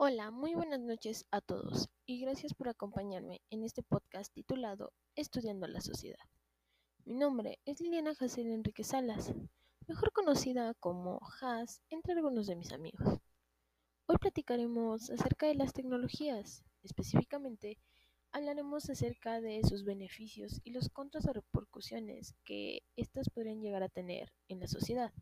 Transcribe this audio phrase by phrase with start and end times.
[0.00, 5.66] Hola, muy buenas noches a todos y gracias por acompañarme en este podcast titulado Estudiando
[5.66, 6.24] la Sociedad.
[7.04, 9.34] Mi nombre es Liliana Jacel Enrique Salas,
[9.88, 13.18] mejor conocida como Has entre algunos de mis amigos.
[14.06, 17.76] Hoy platicaremos acerca de las tecnologías, específicamente
[18.30, 23.88] hablaremos acerca de sus beneficios y los contras o repercusiones que éstas podrían llegar a
[23.88, 25.12] tener en la sociedad.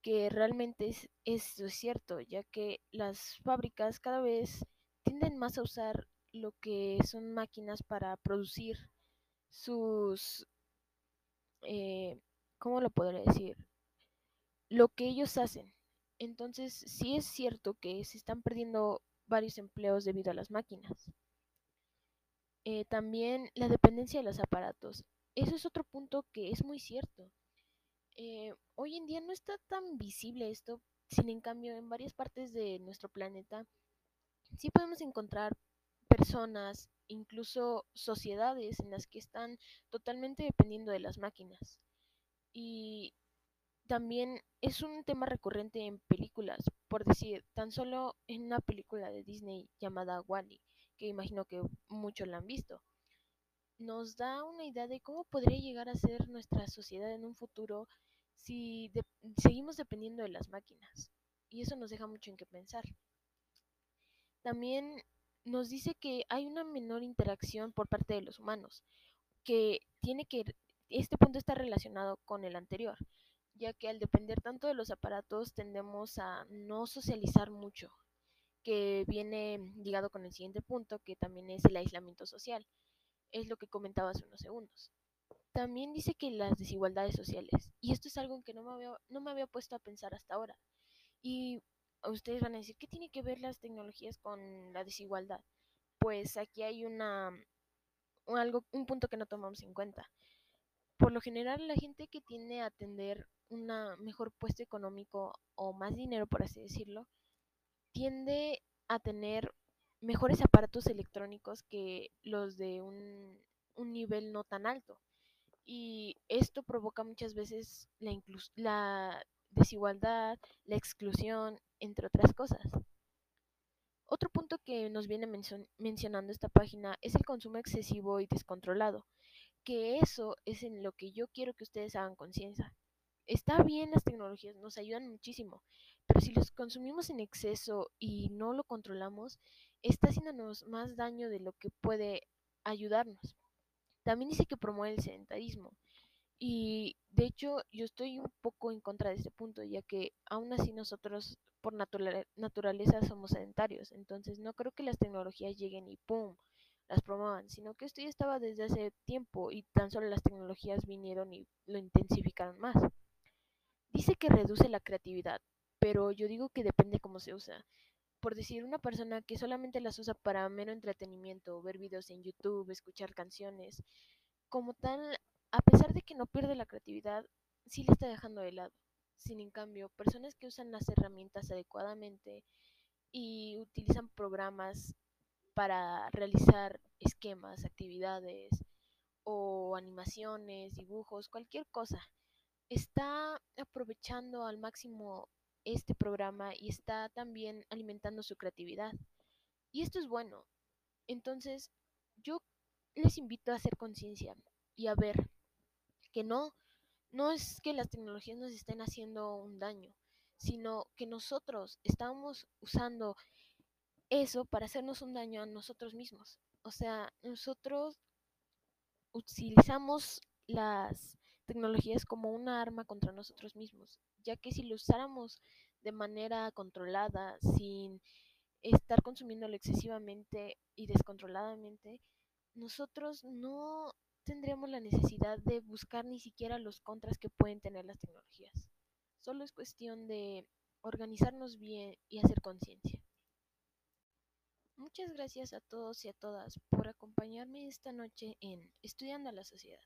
[0.00, 1.42] que realmente es, es,
[1.74, 4.64] cierto, ya que las fábricas cada vez
[5.02, 8.78] tienden más a usar lo que son máquinas para producir
[9.50, 10.48] sus,
[11.60, 12.18] eh,
[12.56, 13.58] ¿cómo lo podré decir?
[14.70, 15.70] Lo que ellos hacen.
[16.18, 21.12] Entonces, sí es cierto que se están perdiendo varios empleos debido a las máquinas.
[22.64, 25.04] Eh, también la dependencia de los aparatos.
[25.34, 27.30] Eso es otro punto que es muy cierto.
[28.16, 32.52] Eh, hoy en día no está tan visible esto, sin en cambio en varias partes
[32.52, 33.66] de nuestro planeta
[34.56, 35.56] sí podemos encontrar
[36.08, 39.58] personas, incluso sociedades en las que están
[39.90, 41.78] totalmente dependiendo de las máquinas.
[42.52, 43.14] Y
[43.86, 46.58] también es un tema recurrente en películas,
[46.88, 50.60] por decir, tan solo en una película de Disney llamada Wally,
[50.98, 52.82] que imagino que muchos la han visto.
[53.78, 57.88] Nos da una idea de cómo podría llegar a ser nuestra sociedad en un futuro
[58.36, 58.90] si
[59.42, 61.10] seguimos dependiendo de las máquinas.
[61.48, 62.84] Y eso nos deja mucho en qué pensar.
[64.42, 65.02] También
[65.44, 68.82] nos dice que hay una menor interacción por parte de los humanos,
[69.44, 70.44] que tiene que
[70.90, 72.98] este punto está relacionado con el anterior
[73.58, 77.90] ya que al depender tanto de los aparatos tendemos a no socializar mucho,
[78.62, 82.66] que viene ligado con el siguiente punto, que también es el aislamiento social.
[83.32, 84.90] Es lo que comentaba hace unos segundos.
[85.52, 89.20] También dice que las desigualdades sociales, y esto es algo que no me había, no
[89.20, 90.56] me había puesto a pensar hasta ahora.
[91.22, 91.62] Y
[92.04, 95.40] ustedes van a decir, ¿qué tiene que ver las tecnologías con la desigualdad?
[95.98, 97.30] Pues aquí hay una,
[98.26, 100.10] un, algo, un punto que no tomamos en cuenta.
[100.96, 103.66] Por lo general, la gente que tiene a atender un
[103.98, 107.06] mejor puesto económico o más dinero, por así decirlo,
[107.98, 109.52] tiende a tener
[110.00, 113.36] mejores aparatos electrónicos que los de un,
[113.74, 115.00] un nivel no tan alto.
[115.66, 118.12] Y esto provoca muchas veces la,
[118.54, 122.62] la desigualdad, la exclusión, entre otras cosas.
[124.06, 125.26] Otro punto que nos viene
[125.76, 129.08] mencionando esta página es el consumo excesivo y descontrolado,
[129.64, 132.72] que eso es en lo que yo quiero que ustedes hagan conciencia
[133.28, 135.62] está bien las tecnologías, nos ayudan muchísimo,
[136.06, 139.38] pero si los consumimos en exceso y no lo controlamos,
[139.82, 142.22] está haciéndonos más daño de lo que puede
[142.64, 143.36] ayudarnos.
[144.02, 145.72] También dice que promueve el sedentarismo.
[146.40, 150.52] Y de hecho yo estoy un poco en contra de este punto, ya que aún
[150.52, 153.92] así nosotros por naturaleza somos sedentarios.
[153.92, 156.36] Entonces no creo que las tecnologías lleguen y ¡pum!
[156.88, 160.86] las promuevan, sino que esto ya estaba desde hace tiempo y tan solo las tecnologías
[160.86, 162.76] vinieron y lo intensificaron más.
[163.92, 165.40] Dice que reduce la creatividad,
[165.78, 167.64] pero yo digo que depende cómo se usa.
[168.20, 172.70] Por decir, una persona que solamente las usa para mero entretenimiento, ver videos en YouTube,
[172.70, 173.82] escuchar canciones,
[174.48, 175.18] como tal,
[175.52, 177.24] a pesar de que no pierde la creatividad,
[177.66, 178.72] sí le está dejando de lado.
[179.16, 182.44] Sin en cambio, personas que usan las herramientas adecuadamente
[183.12, 184.94] y utilizan programas
[185.54, 188.50] para realizar esquemas, actividades
[189.24, 192.00] o animaciones, dibujos, cualquier cosa,
[192.68, 195.28] está aprovechando al máximo
[195.64, 198.92] este programa y está también alimentando su creatividad.
[199.72, 200.46] Y esto es bueno.
[201.06, 201.70] Entonces,
[202.16, 202.42] yo
[202.94, 204.34] les invito a hacer conciencia
[204.76, 205.30] y a ver
[206.12, 206.54] que no,
[207.10, 209.94] no es que las tecnologías nos estén haciendo un daño,
[210.36, 213.16] sino que nosotros estamos usando
[214.10, 216.38] eso para hacernos un daño a nosotros mismos.
[216.62, 218.00] O sea, nosotros
[219.12, 221.17] utilizamos las
[221.48, 225.40] tecnologías como una arma contra nosotros mismos, ya que si lo usáramos
[225.82, 228.00] de manera controlada, sin
[228.62, 232.00] estar consumiéndolo excesivamente y descontroladamente,
[232.54, 233.92] nosotros no
[234.24, 238.68] tendríamos la necesidad de buscar ni siquiera los contras que pueden tener las tecnologías.
[239.20, 240.46] Solo es cuestión de
[240.82, 243.02] organizarnos bien y hacer conciencia.
[244.76, 249.44] Muchas gracias a todos y a todas por acompañarme esta noche en Estudiando a la
[249.44, 249.82] Sociedad,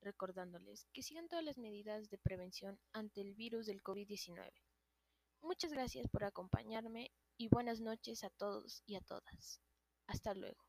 [0.00, 4.50] recordándoles que sigan todas las medidas de prevención ante el virus del COVID-19.
[5.42, 9.60] Muchas gracias por acompañarme y buenas noches a todos y a todas.
[10.06, 10.67] Hasta luego.